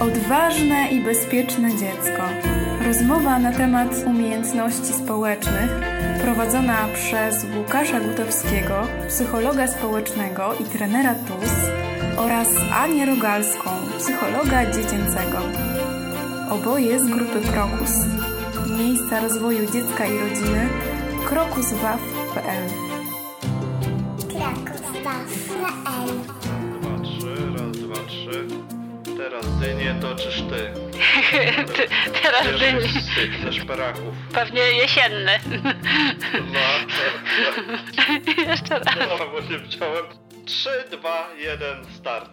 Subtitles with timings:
[0.00, 2.22] Odważne i bezpieczne dziecko.
[2.86, 5.70] Rozmowa na temat umiejętności społecznych
[6.22, 11.52] prowadzona przez Łukasza Gutowskiego, psychologa społecznego i trenera TUS
[12.16, 15.38] oraz Anię Rogalską, psychologa dziecięcego.
[16.50, 17.92] Oboje z grupy Krokus.
[18.78, 20.68] Miejsca rozwoju dziecka i rodziny
[21.28, 22.89] krokuswaw.pl
[29.20, 30.72] Teraz dynię toczysz ty.
[31.76, 31.88] Ty,
[32.22, 32.88] teraz Pierwszy dyni.
[33.02, 34.14] z tych, ze szperaków.
[34.32, 35.38] Pewnie jesienny.
[36.52, 36.60] No,
[38.48, 38.96] Jeszcze raz.
[39.18, 40.04] no, bo nie wziąłem.
[40.46, 42.30] Trzy, dwa, jeden, start.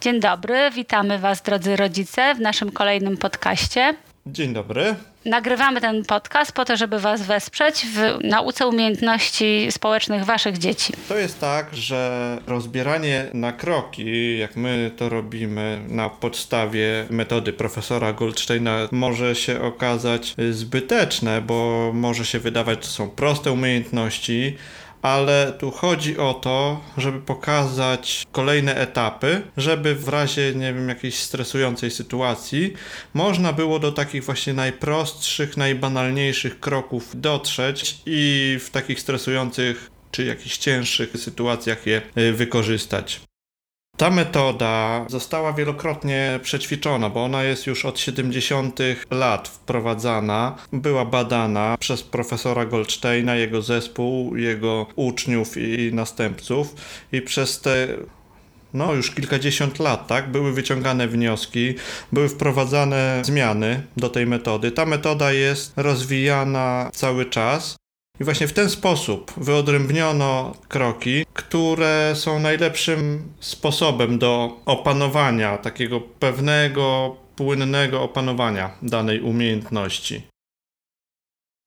[0.00, 3.94] Dzień dobry, witamy Was drodzy rodzice w naszym kolejnym podcaście.
[4.26, 4.94] Dzień dobry.
[5.24, 10.92] Nagrywamy ten podcast po to, żeby Was wesprzeć w nauce umiejętności społecznych Waszych dzieci.
[11.08, 18.12] To jest tak, że rozbieranie na kroki, jak my to robimy na podstawie metody profesora
[18.12, 24.56] Goldsteina, może się okazać zbyteczne, bo może się wydawać, że to są proste umiejętności,
[25.04, 31.14] ale tu chodzi o to, żeby pokazać kolejne etapy, żeby w razie, nie wiem, jakiejś
[31.14, 32.72] stresującej sytuacji
[33.14, 40.58] można było do takich właśnie najprostszych, najbanalniejszych kroków dotrzeć i w takich stresujących czy jakichś
[40.58, 43.20] cięższych sytuacjach je y, wykorzystać.
[43.96, 48.78] Ta metoda została wielokrotnie przećwiczona, bo ona jest już od 70.
[49.10, 56.74] lat wprowadzana, była badana przez profesora Goldsteina, jego zespół, jego uczniów i następców
[57.12, 57.88] i przez te
[58.74, 61.74] no już kilkadziesiąt lat, tak, były wyciągane wnioski,
[62.12, 64.70] były wprowadzane zmiany do tej metody.
[64.70, 67.76] Ta metoda jest rozwijana cały czas.
[68.20, 77.16] I właśnie w ten sposób wyodrębniono kroki, które są najlepszym sposobem do opanowania, takiego pewnego,
[77.36, 80.22] płynnego opanowania danej umiejętności.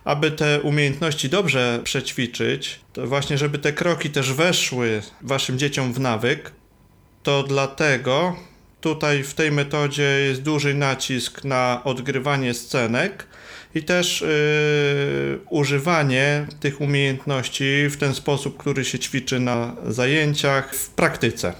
[0.03, 5.99] Aby te umiejętności dobrze przećwiczyć, to właśnie, żeby te kroki też weszły waszym dzieciom w
[5.99, 6.51] nawyk,
[7.23, 8.35] to dlatego
[8.81, 13.27] tutaj w tej metodzie jest duży nacisk na odgrywanie scenek
[13.75, 20.89] i też yy, używanie tych umiejętności w ten sposób, który się ćwiczy na zajęciach w
[20.89, 21.53] praktyce.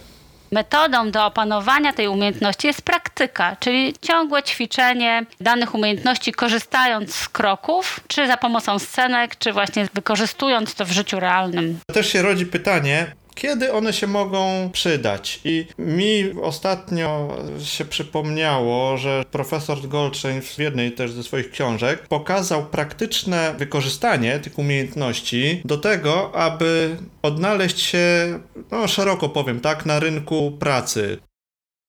[0.51, 7.99] Metodą do opanowania tej umiejętności jest praktyka, czyli ciągłe ćwiczenie danych umiejętności, korzystając z kroków,
[8.07, 11.79] czy za pomocą scenek, czy właśnie wykorzystując to w życiu realnym.
[11.93, 15.39] Też się rodzi pytanie, kiedy one się mogą przydać.
[15.43, 22.65] I mi ostatnio się przypomniało, że profesor Goldstein w jednej też ze swoich książek pokazał
[22.65, 28.39] praktyczne wykorzystanie tych umiejętności do tego, aby odnaleźć się,
[28.71, 31.17] no szeroko powiem tak, na rynku pracy.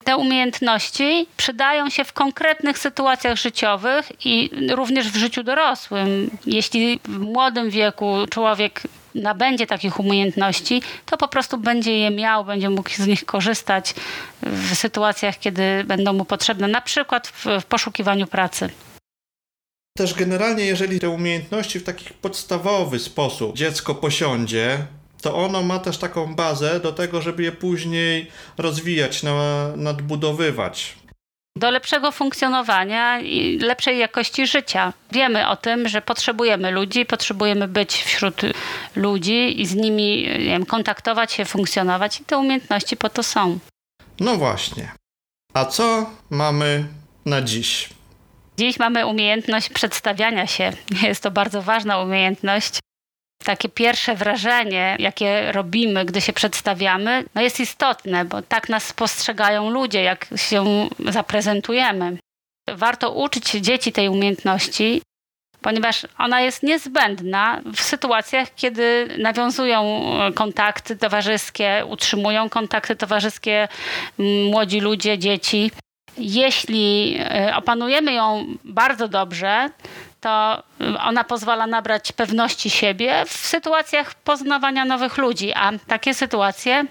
[0.05, 6.31] Te umiejętności przydają się w konkretnych sytuacjach życiowych i również w życiu dorosłym.
[6.47, 8.83] Jeśli w młodym wieku człowiek
[9.23, 13.95] nabędzie takich umiejętności, to po prostu będzie je miał, będzie mógł z nich korzystać
[14.43, 18.71] w sytuacjach, kiedy będą mu potrzebne, na przykład w, w poszukiwaniu pracy.
[19.99, 24.79] Też generalnie, jeżeli te umiejętności w taki podstawowy sposób dziecko posiądzie,
[25.23, 30.97] to ono ma też taką bazę do tego, żeby je później rozwijać, na- nadbudowywać.
[31.59, 34.93] Do lepszego funkcjonowania i lepszej jakości życia.
[35.13, 38.41] Wiemy o tym, że potrzebujemy ludzi, potrzebujemy być wśród
[38.97, 43.59] ludzi i z nimi wiem, kontaktować się, funkcjonować i te umiejętności po to są.
[44.21, 44.93] No właśnie.
[45.55, 46.85] A co mamy
[47.27, 47.89] na dziś?
[48.59, 50.73] Dziś mamy umiejętność przedstawiania się.
[51.03, 52.79] Jest to bardzo ważna umiejętność.
[53.45, 59.71] Takie pierwsze wrażenie, jakie robimy, gdy się przedstawiamy, no jest istotne, bo tak nas postrzegają
[59.71, 62.19] ludzie, jak się zaprezentujemy.
[62.75, 65.03] Warto uczyć dzieci tej umiejętności,
[65.61, 70.03] ponieważ ona jest niezbędna w sytuacjach, kiedy nawiązują
[70.35, 73.69] kontakty towarzyskie, utrzymują kontakty towarzyskie
[74.19, 75.71] m, młodzi ludzie, dzieci.
[76.19, 79.71] Jeśli e, opanujemy ją bardzo dobrze,
[80.21, 80.63] to
[81.01, 86.85] ona pozwala nabrać pewności siebie w sytuacjach poznawania nowych ludzi, a takie sytuacje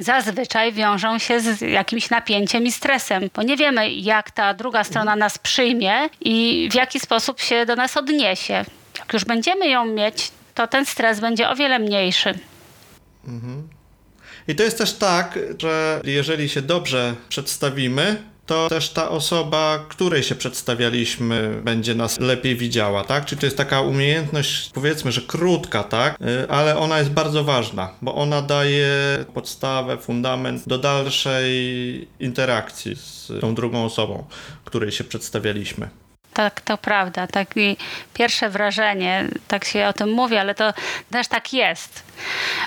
[0.00, 5.16] zazwyczaj wiążą się z jakimś napięciem i stresem, bo nie wiemy, jak ta druga strona
[5.16, 8.64] nas przyjmie i w jaki sposób się do nas odniesie.
[8.98, 12.38] Jak już będziemy ją mieć, to ten stres będzie o wiele mniejszy.
[14.48, 20.22] I to jest też tak, że jeżeli się dobrze przedstawimy, to też ta osoba, której
[20.22, 23.24] się przedstawialiśmy, będzie nas lepiej widziała, tak?
[23.24, 26.20] Czyli to jest taka umiejętność, powiedzmy, że krótka, tak?
[26.20, 28.88] Y, ale ona jest bardzo ważna, bo ona daje
[29.34, 34.24] podstawę, fundament do dalszej interakcji z tą drugą osobą,
[34.64, 36.03] której się przedstawialiśmy.
[36.34, 37.26] Tak, to prawda.
[37.26, 37.76] Takie
[38.14, 40.72] pierwsze wrażenie, tak się o tym mówi, ale to
[41.10, 42.04] też tak jest.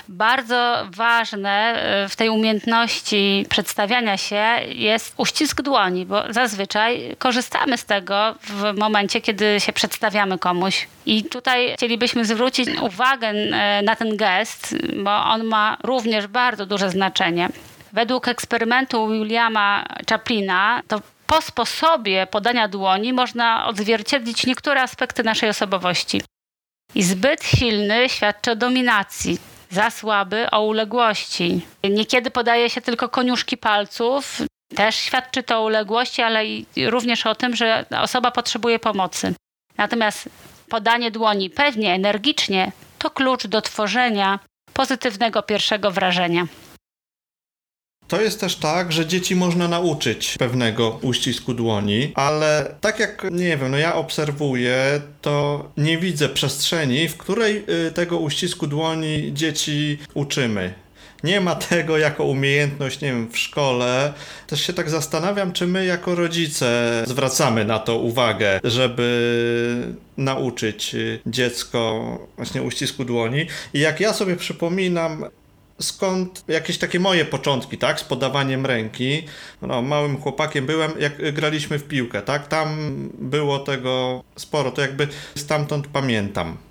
[0.08, 7.84] Bardzo ważne e, w tej umiejętności przedstawiania się jest uścisk dłoni, bo zazwyczaj korzystamy z
[7.84, 10.86] tego w momencie, kiedy się przedstawiamy komuś.
[11.06, 14.74] I tutaj chcielibyśmy zwrócić uwagę e, na ten gest,
[15.04, 17.48] bo on ma również bardzo duże znaczenie.
[17.92, 26.22] Według eksperymentu Williama Chaplina to po sposobie podania dłoni można odzwierciedlić niektóre aspekty naszej osobowości.
[26.94, 29.38] I zbyt silny świadczy o dominacji,
[29.70, 31.66] za słaby o uległości.
[31.84, 34.38] Niekiedy podaje się tylko koniuszki palców,
[34.74, 36.40] też świadczy to o uległości, ale
[36.86, 39.34] również o tym, że osoba potrzebuje pomocy.
[39.76, 40.28] Natomiast
[40.68, 44.38] podanie dłoni pewnie, energicznie to klucz do tworzenia
[44.72, 46.46] pozytywnego pierwszego wrażenia.
[48.08, 53.56] To jest też tak, że dzieci można nauczyć pewnego uścisku dłoni, ale tak jak, nie
[53.56, 59.98] wiem, no ja obserwuję, to nie widzę przestrzeni, w której y, tego uścisku dłoni dzieci
[60.14, 60.74] uczymy.
[61.24, 64.12] Nie ma tego jako umiejętność, nie wiem, w szkole.
[64.46, 70.96] Też się tak zastanawiam, czy my jako rodzice zwracamy na to uwagę, żeby nauczyć
[71.26, 73.46] dziecko właśnie uścisku dłoni.
[73.74, 75.24] I jak ja sobie przypominam
[75.80, 79.22] skąd jakieś takie moje początki, tak, z podawaniem ręki.
[79.62, 85.08] No, małym chłopakiem byłem, jak graliśmy w piłkę, tak, tam było tego sporo, to jakby
[85.36, 86.67] stamtąd pamiętam.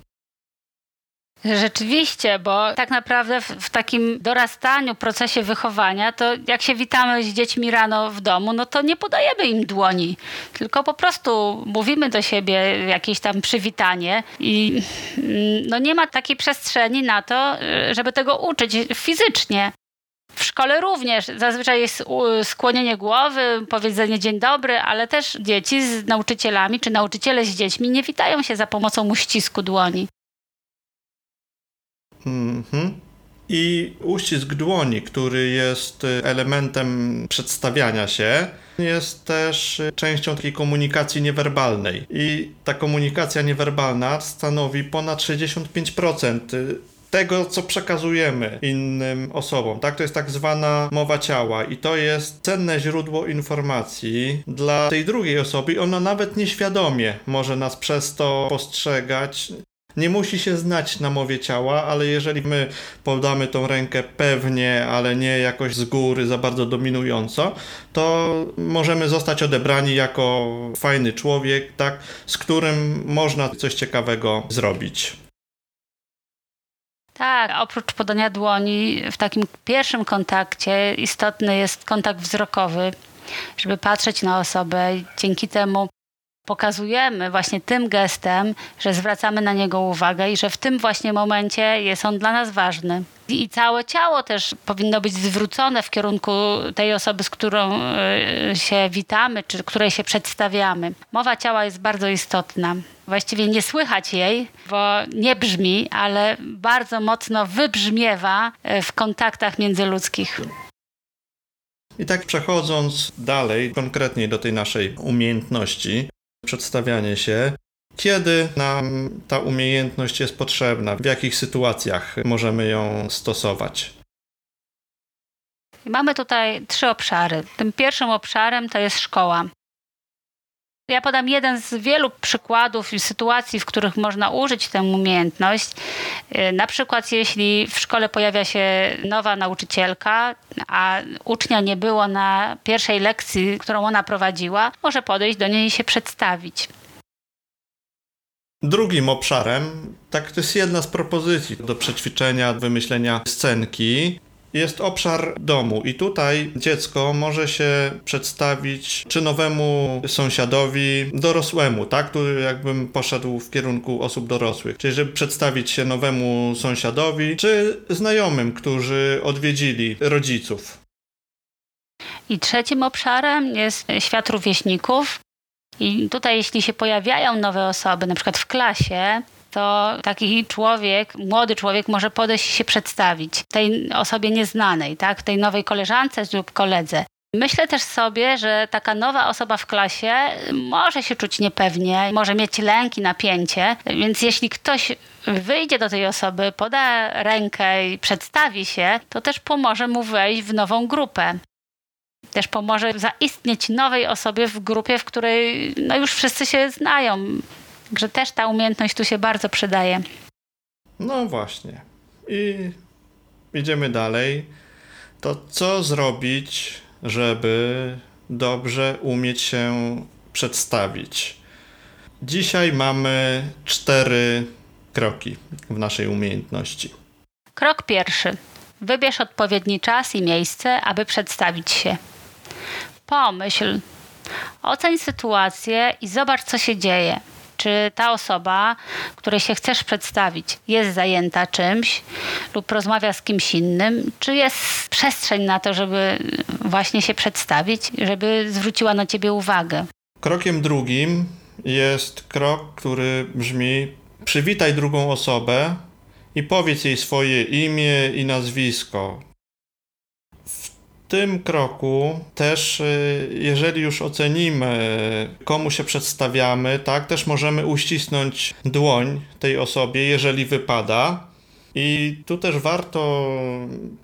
[1.44, 7.70] Rzeczywiście, bo tak naprawdę w, takim dorastaniu, procesie wychowania, to jak się witamy z dziećmi
[7.70, 10.16] rano w domu, no to nie podajemy im dłoni,
[10.52, 12.54] tylko po prostu mówimy do siebie
[12.88, 14.82] jakieś tam przywitanie i
[15.18, 17.56] mm, no nie ma takiej przestrzeni na to,
[17.92, 19.72] żeby tego uczyć fizycznie.
[20.34, 22.04] W szkole również zazwyczaj jest
[22.42, 28.02] skłonienie głowy, powiedzenie dzień dobry, ale też dzieci z nauczycielami czy nauczyciele z dziećmi nie
[28.02, 30.08] witają się za pomocą uścisku dłoni.
[32.58, 33.08] Mhm.
[33.48, 38.46] I uścisk dłoni, który jest y, elementem przedstawiania się,
[38.78, 42.06] jest też y, częścią takiej komunikacji niewerbalnej.
[42.10, 46.78] I ta komunikacja niewerbalna stanowi ponad 65% y,
[47.10, 49.80] tego, co przekazujemy innym osobom.
[49.80, 55.04] Tak, to jest tak zwana mowa ciała i to jest cenne źródło informacji dla tej
[55.04, 55.80] drugiej osoby.
[55.80, 59.52] Ona nawet nieświadomie może nas przez to postrzegać
[59.98, 62.68] nie musi się znać na mowie ciała, ale jeżeli my
[63.04, 67.54] podamy tą rękę pewnie, ale nie jakoś z góry za bardzo dominująco,
[67.92, 75.16] to możemy zostać odebrani jako fajny człowiek, tak, z którym można coś ciekawego zrobić.
[77.14, 82.90] Tak, oprócz podania dłoni, w takim pierwszym kontakcie istotny jest kontakt wzrokowy,
[83.56, 84.90] żeby patrzeć na osobę.
[85.18, 85.88] Dzięki temu
[86.48, 91.82] pokazujemy właśnie tym gestem, że zwracamy na niego uwagę i że w tym właśnie momencie
[91.82, 93.02] jest on dla nas ważny.
[93.28, 96.32] I całe ciało też powinno być zwrócone w kierunku
[96.74, 100.92] tej osoby, z którą e, się witamy, czy której się przedstawiamy.
[101.12, 102.76] Mowa ciała jest bardzo istotna.
[103.06, 110.40] Właściwie nie słychać jej, bo nie brzmi, ale bardzo mocno wybrzmiewa e, w kontaktach międzyludzkich.
[111.98, 116.08] I tak przechodząc dalej, konkretniej do tej naszej umiejętności,
[116.46, 117.52] przedstawianie się.
[117.96, 120.96] Kiedy nam ta umiejętność jest potrzebna?
[120.96, 123.94] W jakich sytuacjach możemy ją stosować?
[125.84, 127.42] Mamy tutaj trzy obszary.
[127.56, 129.44] Tym pierwszym obszarem to jest szkoła.
[130.90, 135.70] Ja podam jeden z wielu przykładów i sytuacji, w których można użyć tę umiejętność.
[135.70, 140.34] Y, na przykład, jeśli w szkole pojawia się nowa nauczycielka,
[140.68, 145.70] a ucznia nie było na pierwszej lekcji, którą ona prowadziła, może podejść do niej i
[145.70, 146.68] się przedstawić.
[148.62, 154.20] Drugim obszarem, tak to jest jedna z propozycji do przećwiczenia, wymyślenia scenki,
[154.52, 162.40] jest obszar domu i tutaj dziecko może się przedstawić czy nowemu sąsiadowi, dorosłemu, tak, który
[162.40, 169.20] jakbym poszedł w kierunku osób dorosłych, czyli żeby przedstawić się nowemu sąsiadowi, czy znajomym, którzy
[169.24, 170.78] odwiedzili rodziców.
[172.28, 175.20] I trzecim obszarem jest świat rówieśników.
[175.80, 181.56] I tutaj, jeśli się pojawiają nowe osoby, na przykład w klasie, to taki człowiek, młody
[181.56, 187.04] człowiek może podejść się przedstawić tej osobie nieznanej, tak, tej nowej koleżance lub koledze.
[187.34, 190.14] Myślę też sobie, że taka nowa osoba w klasie
[190.52, 194.92] może się czuć niepewnie, może mieć lęk i napięcie, więc jeśli ktoś
[195.26, 200.54] wyjdzie do tej osoby, poda rękę i przedstawi się, to też pomoże mu wejść w
[200.54, 201.38] nową grupę.
[202.32, 207.18] Też pomoże zaistnieć nowej osobie w grupie, w której no już wszyscy się znają.
[207.90, 210.00] Także też ta umiejętność tu się bardzo przydaje.
[210.98, 211.80] No właśnie.
[212.28, 212.70] I
[213.54, 214.46] idziemy dalej.
[215.20, 217.98] To co zrobić, żeby
[218.30, 219.96] dobrze umieć się
[220.32, 221.36] przedstawić?
[222.22, 224.46] Dzisiaj mamy cztery
[224.92, 225.36] kroki
[225.70, 226.94] w naszej umiejętności.
[227.54, 228.36] Krok pierwszy.
[228.80, 231.96] Wybierz odpowiedni czas i miejsce, aby przedstawić się.
[233.06, 233.80] Pomyśl,
[234.62, 237.20] oceń sytuację i zobacz, co się dzieje.
[237.58, 238.76] Czy ta osoba,
[239.16, 242.02] której się chcesz przedstawić, jest zajęta czymś
[242.54, 244.12] lub rozmawia z kimś innym?
[244.20, 244.56] Czy jest
[244.90, 246.18] przestrzeń na to, żeby
[246.60, 249.86] właśnie się przedstawić, żeby zwróciła na ciebie uwagę?
[250.20, 251.24] Krokiem drugim
[251.64, 253.88] jest krok, który brzmi:
[254.24, 255.76] przywitaj drugą osobę
[256.34, 259.20] i powiedz jej swoje imię i nazwisko.
[261.08, 269.20] Tym kroku też, y, jeżeli już ocenimy, komu się przedstawiamy, tak, też możemy uścisnąć dłoń
[269.40, 271.28] tej osobie, jeżeli wypada.
[271.74, 273.30] I tu też warto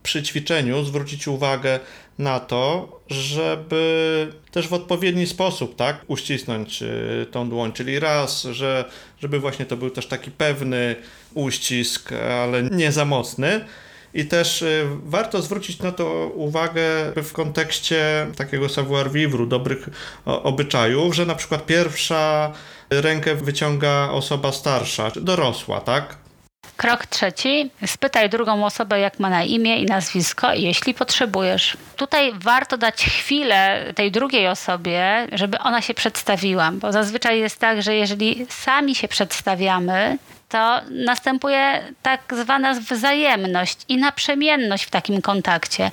[0.03, 1.81] przy ćwiczeniu zwrócić uwagę
[2.19, 8.85] na to, żeby też w odpowiedni sposób, tak, uścisnąć y, tą dłoń, czyli raz, że,
[9.23, 10.97] żeby właśnie to był też taki pewny
[11.35, 13.65] uścisk, ale nie za mocny.
[14.15, 16.83] I też y, warto zwrócić na to uwagę
[17.17, 19.89] w kontekście takiego savoir vivre, dobrych
[20.25, 22.53] obyczajów, że na przykład pierwsza
[22.91, 26.17] rękę wyciąga osoba starsza, dorosła, tak?
[26.77, 27.71] Krok trzeci.
[27.87, 31.77] Spytaj drugą osobę, jak ma na imię i nazwisko, jeśli potrzebujesz.
[31.97, 37.83] Tutaj warto dać chwilę tej drugiej osobie, żeby ona się przedstawiła, bo zazwyczaj jest tak,
[37.83, 40.19] że jeżeli sami się przedstawiamy,
[40.55, 45.91] to następuje tak zwana wzajemność i naprzemienność w takim kontakcie.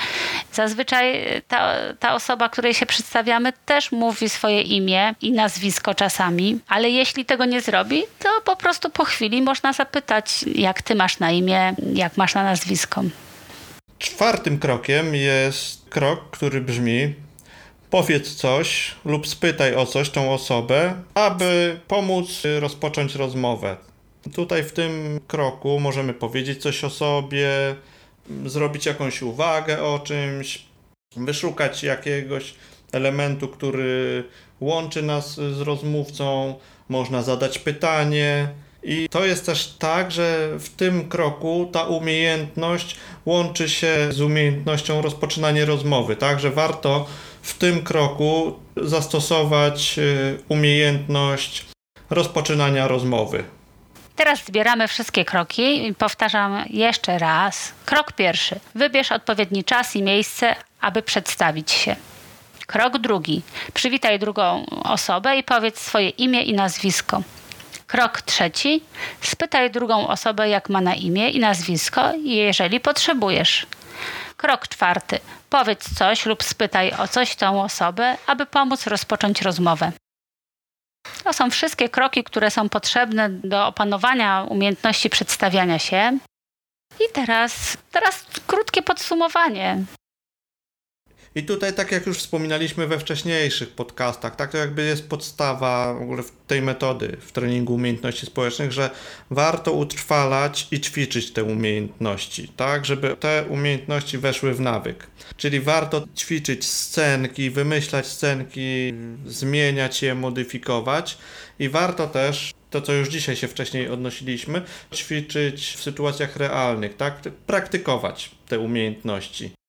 [0.53, 6.89] Zazwyczaj ta, ta osoba, której się przedstawiamy, też mówi swoje imię i nazwisko czasami, ale
[6.89, 11.31] jeśli tego nie zrobi, to po prostu po chwili można zapytać, jak ty masz na
[11.31, 13.03] imię, jak masz na nazwisko.
[13.99, 17.13] Czwartym krokiem jest krok, który brzmi:
[17.89, 23.90] powiedz coś lub spytaj o coś tą osobę, aby pomóc rozpocząć rozmowę.
[24.33, 27.49] Tutaj w tym kroku możemy powiedzieć coś o sobie,
[28.45, 30.65] zrobić jakąś uwagę o czymś,
[31.15, 32.53] wyszukać jakiegoś
[32.91, 34.23] elementu, który
[34.59, 36.55] łączy nas z rozmówcą,
[36.89, 38.49] można zadać pytanie.
[38.83, 45.01] I to jest też tak, że w tym kroku ta umiejętność łączy się z umiejętnością
[45.01, 47.07] rozpoczynania rozmowy, tak, że warto
[47.41, 51.65] w tym kroku zastosować y, umiejętność
[52.09, 53.43] rozpoczynania rozmowy.
[54.15, 57.73] Teraz zbieramy wszystkie kroki i powtarzam jeszcze raz.
[57.85, 58.59] Krok pierwszy.
[58.75, 61.95] Wybierz odpowiedni czas i miejsce, aby przedstawić się.
[62.67, 63.41] Krok drugi.
[63.73, 67.21] Przywitaj drugą osobę i powiedz swoje imię i nazwisko.
[67.87, 68.83] Krok trzeci.
[69.21, 73.67] Spytaj drugą osobę, jak ma na imię i nazwisko, jeżeli potrzebujesz.
[74.37, 75.19] Krok czwarty.
[75.49, 79.91] Powiedz coś lub spytaj o coś tą osobę, aby pomóc rozpocząć rozmowę.
[81.23, 86.17] To są wszystkie kroki, które są potrzebne do opanowania umiejętności przedstawiania się.
[86.99, 89.83] I teraz, teraz krótkie podsumowanie.
[91.35, 96.01] I tutaj, tak jak już wspominaliśmy we wcześniejszych podcastach, tak to jakby jest podstawa w
[96.01, 98.89] ogóle tej metody w treningu umiejętności społecznych, że
[99.29, 105.07] warto utrwalać i ćwiczyć te umiejętności, tak, żeby te umiejętności weszły w nawyk.
[105.37, 108.93] Czyli warto ćwiczyć scenki, wymyślać scenki,
[109.25, 111.17] zmieniać je, modyfikować
[111.59, 114.61] i warto też to, co już dzisiaj się wcześniej odnosiliśmy,
[114.93, 117.21] ćwiczyć w sytuacjach realnych, tak?
[117.47, 119.60] Praktykować te umiejętności.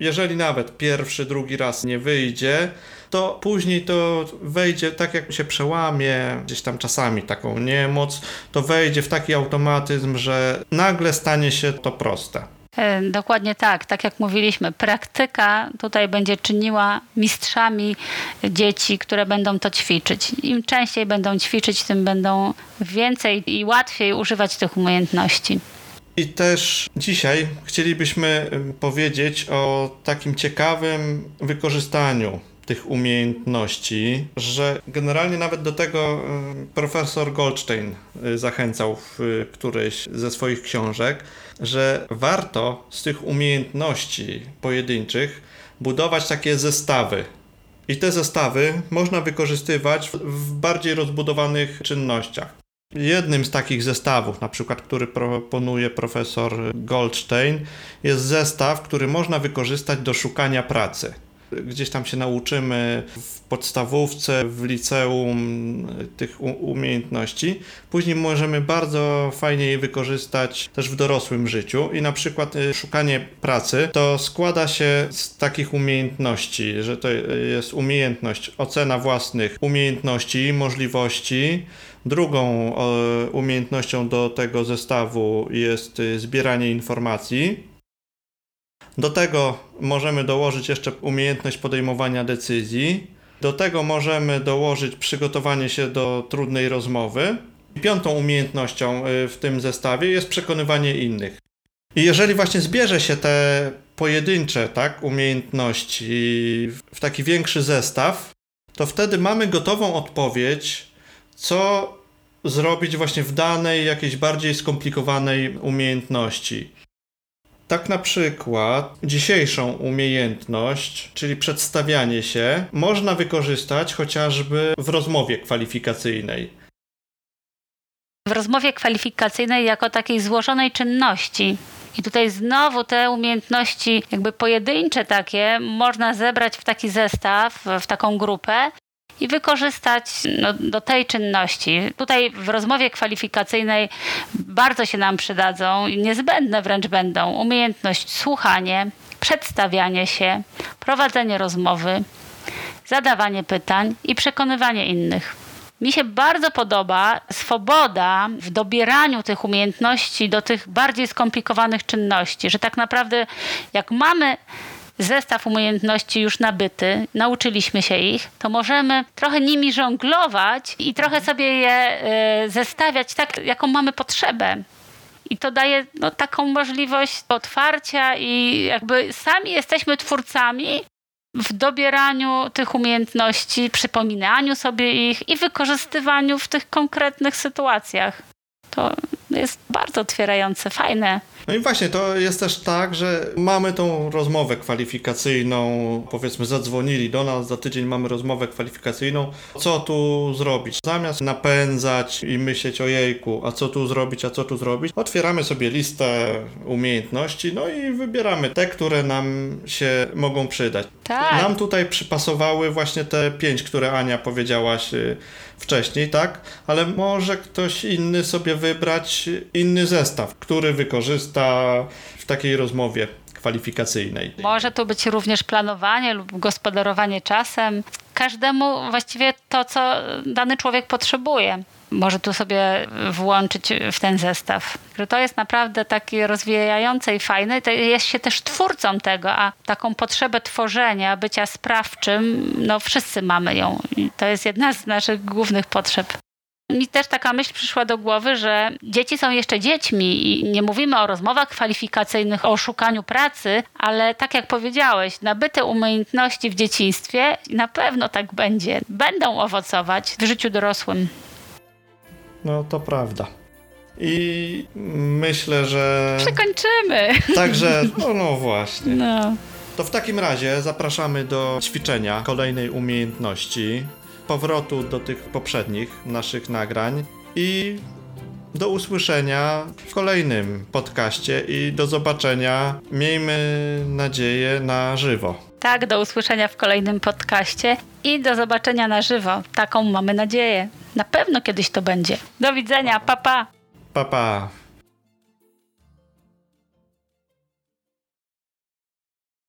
[0.00, 2.70] Jeżeli nawet pierwszy, drugi raz nie wyjdzie,
[3.10, 8.20] to później to wejdzie tak jak się przełamie gdzieś tam czasami taką niemoc,
[8.52, 12.42] to wejdzie w taki automatyzm, że nagle stanie się to proste.
[12.76, 17.96] E, dokładnie tak, tak jak mówiliśmy, praktyka tutaj będzie czyniła mistrzami
[18.44, 20.30] dzieci, które będą to ćwiczyć.
[20.42, 25.60] Im częściej będą ćwiczyć, tym będą więcej i łatwiej używać tych umiejętności.
[26.18, 35.72] I też dzisiaj chcielibyśmy powiedzieć o takim ciekawym wykorzystaniu tych umiejętności, że generalnie nawet do
[35.72, 36.20] tego
[36.62, 37.94] y, profesor Goldstein
[38.24, 41.24] y, zachęcał w którejś ze swoich książek,
[41.60, 45.42] że warto z tych umiejętności pojedynczych
[45.80, 47.24] budować takie zestawy.
[47.88, 52.67] I te zestawy można wykorzystywać w bardziej rozbudowanych czynnościach.
[52.94, 57.60] Jednym z takich zestawów, na przykład, który proponuje profesor Goldstein,
[58.02, 61.14] jest zestaw, który można wykorzystać do szukania pracy.
[61.52, 67.60] Gdzieś tam się nauczymy w podstawówce, w liceum tych umiejętności.
[67.90, 71.90] Później możemy bardzo fajnie je wykorzystać też w dorosłym życiu.
[71.92, 77.08] I na przykład y, szukanie pracy to składa się z takich umiejętności, że to
[77.50, 81.66] jest umiejętność ocena własnych umiejętności, możliwości,
[82.06, 82.74] Drugą
[83.32, 87.68] umiejętnością do tego zestawu jest y, zbieranie informacji.
[88.98, 93.06] Do tego możemy dołożyć jeszcze umiejętność podejmowania decyzji.
[93.40, 97.36] Do tego możemy dołożyć przygotowanie się do trudnej rozmowy.
[97.82, 101.38] Piątą umiejętnością y, w tym zestawie jest przekonywanie innych.
[101.96, 108.32] I jeżeli właśnie zbierze się te pojedyncze tak, umiejętności w taki większy zestaw,
[108.76, 110.87] to wtedy mamy gotową odpowiedź,
[111.38, 111.94] co
[112.44, 116.70] zrobić właśnie w danej, jakiejś bardziej skomplikowanej umiejętności.
[117.68, 126.50] Tak na przykład dzisiejszą umiejętność, czyli przedstawianie się, można wykorzystać chociażby w rozmowie kwalifikacyjnej.
[128.28, 131.56] W rozmowie kwalifikacyjnej jako takiej złożonej czynności.
[131.98, 138.18] I tutaj znowu te umiejętności, jakby pojedyncze takie, można zebrać w taki zestaw, w taką
[138.18, 138.70] grupę
[139.20, 140.04] i wykorzystać
[140.40, 141.80] no, do tej czynności.
[141.96, 143.88] Tutaj w rozmowie kwalifikacyjnej
[144.34, 148.86] bardzo się nam przydadzą niezbędne wręcz będą umiejętność słuchanie,
[149.20, 150.42] przedstawianie się,
[150.80, 152.02] prowadzenie rozmowy,
[152.86, 155.36] zadawanie pytań i przekonywanie innych.
[155.80, 162.58] Mi się bardzo podoba swoboda w dobieraniu tych umiejętności do tych bardziej skomplikowanych czynności, że
[162.58, 163.26] tak naprawdę
[163.72, 164.36] jak mamy
[164.98, 171.44] zestaw umiejętności już nabyty, nauczyliśmy się ich, to możemy trochę nimi żonglować i trochę sobie
[171.44, 172.02] je
[172.44, 174.56] y, zestawiać tak, jaką mamy potrzebę.
[175.30, 180.84] I to daje no, taką możliwość otwarcia i jakby sami jesteśmy twórcami
[181.34, 188.22] w dobieraniu tych umiejętności, przypominaniu sobie ich i wykorzystywaniu w tych konkretnych sytuacjach.
[188.70, 188.90] To
[189.30, 191.20] jest bardzo otwierające, fajne.
[191.48, 197.24] No i właśnie, to jest też tak, że mamy tą rozmowę kwalifikacyjną, powiedzmy zadzwonili do
[197.24, 200.78] nas, za tydzień mamy rozmowę kwalifikacyjną, co tu zrobić?
[200.84, 205.44] Zamiast napędzać i myśleć o jejku, a co tu zrobić, a co tu zrobić, otwieramy
[205.44, 210.86] sobie listę umiejętności, no i wybieramy te, które nam się mogą przydać.
[211.04, 211.42] Tak.
[211.42, 215.16] Nam tutaj przypasowały właśnie te pięć, które Ania powiedziałaś y,
[215.58, 216.40] wcześniej, tak?
[216.66, 221.74] Ale może ktoś inny sobie wybrać inny zestaw, który wykorzysta
[222.18, 224.34] w takiej rozmowie kwalifikacyjnej.
[224.42, 227.82] Może to być również planowanie lub gospodarowanie czasem.
[228.18, 229.94] Każdemu właściwie to, co
[230.26, 234.78] dany człowiek potrzebuje może tu sobie włączyć w ten zestaw.
[235.08, 237.62] To jest naprawdę takie rozwijające i fajne.
[237.62, 243.54] To jest się też twórcą tego, a taką potrzebę tworzenia, bycia sprawczym, no wszyscy mamy
[243.54, 243.78] ją.
[243.96, 246.18] I to jest jedna z naszych głównych potrzeb.
[246.72, 251.00] Mi też taka myśl przyszła do głowy, że dzieci są jeszcze dziećmi i nie mówimy
[251.00, 257.68] o rozmowach kwalifikacyjnych, o szukaniu pracy, ale tak jak powiedziałeś, nabyte umiejętności w dzieciństwie na
[257.68, 261.08] pewno tak będzie, będą owocować w życiu dorosłym.
[262.44, 263.26] No to prawda.
[264.00, 266.16] I myślę, że.
[266.18, 267.08] Przekończymy.
[267.34, 268.94] Także, no, no właśnie.
[268.94, 269.36] No.
[269.76, 273.86] To w takim razie zapraszamy do ćwiczenia kolejnej umiejętności,
[274.28, 277.04] powrotu do tych poprzednich naszych nagrań
[277.36, 277.78] i
[278.54, 283.38] do usłyszenia w kolejnym podcaście i do zobaczenia, miejmy
[283.88, 285.34] nadzieję, na żywo.
[285.60, 289.42] Tak, do usłyszenia w kolejnym podcaście i do zobaczenia na żywo.
[289.54, 290.68] Taką mamy nadzieję.
[290.96, 292.16] Na pewno kiedyś to będzie.
[292.40, 293.46] Do widzenia, papa.
[293.92, 294.10] Papa.
[294.10, 294.67] Pa.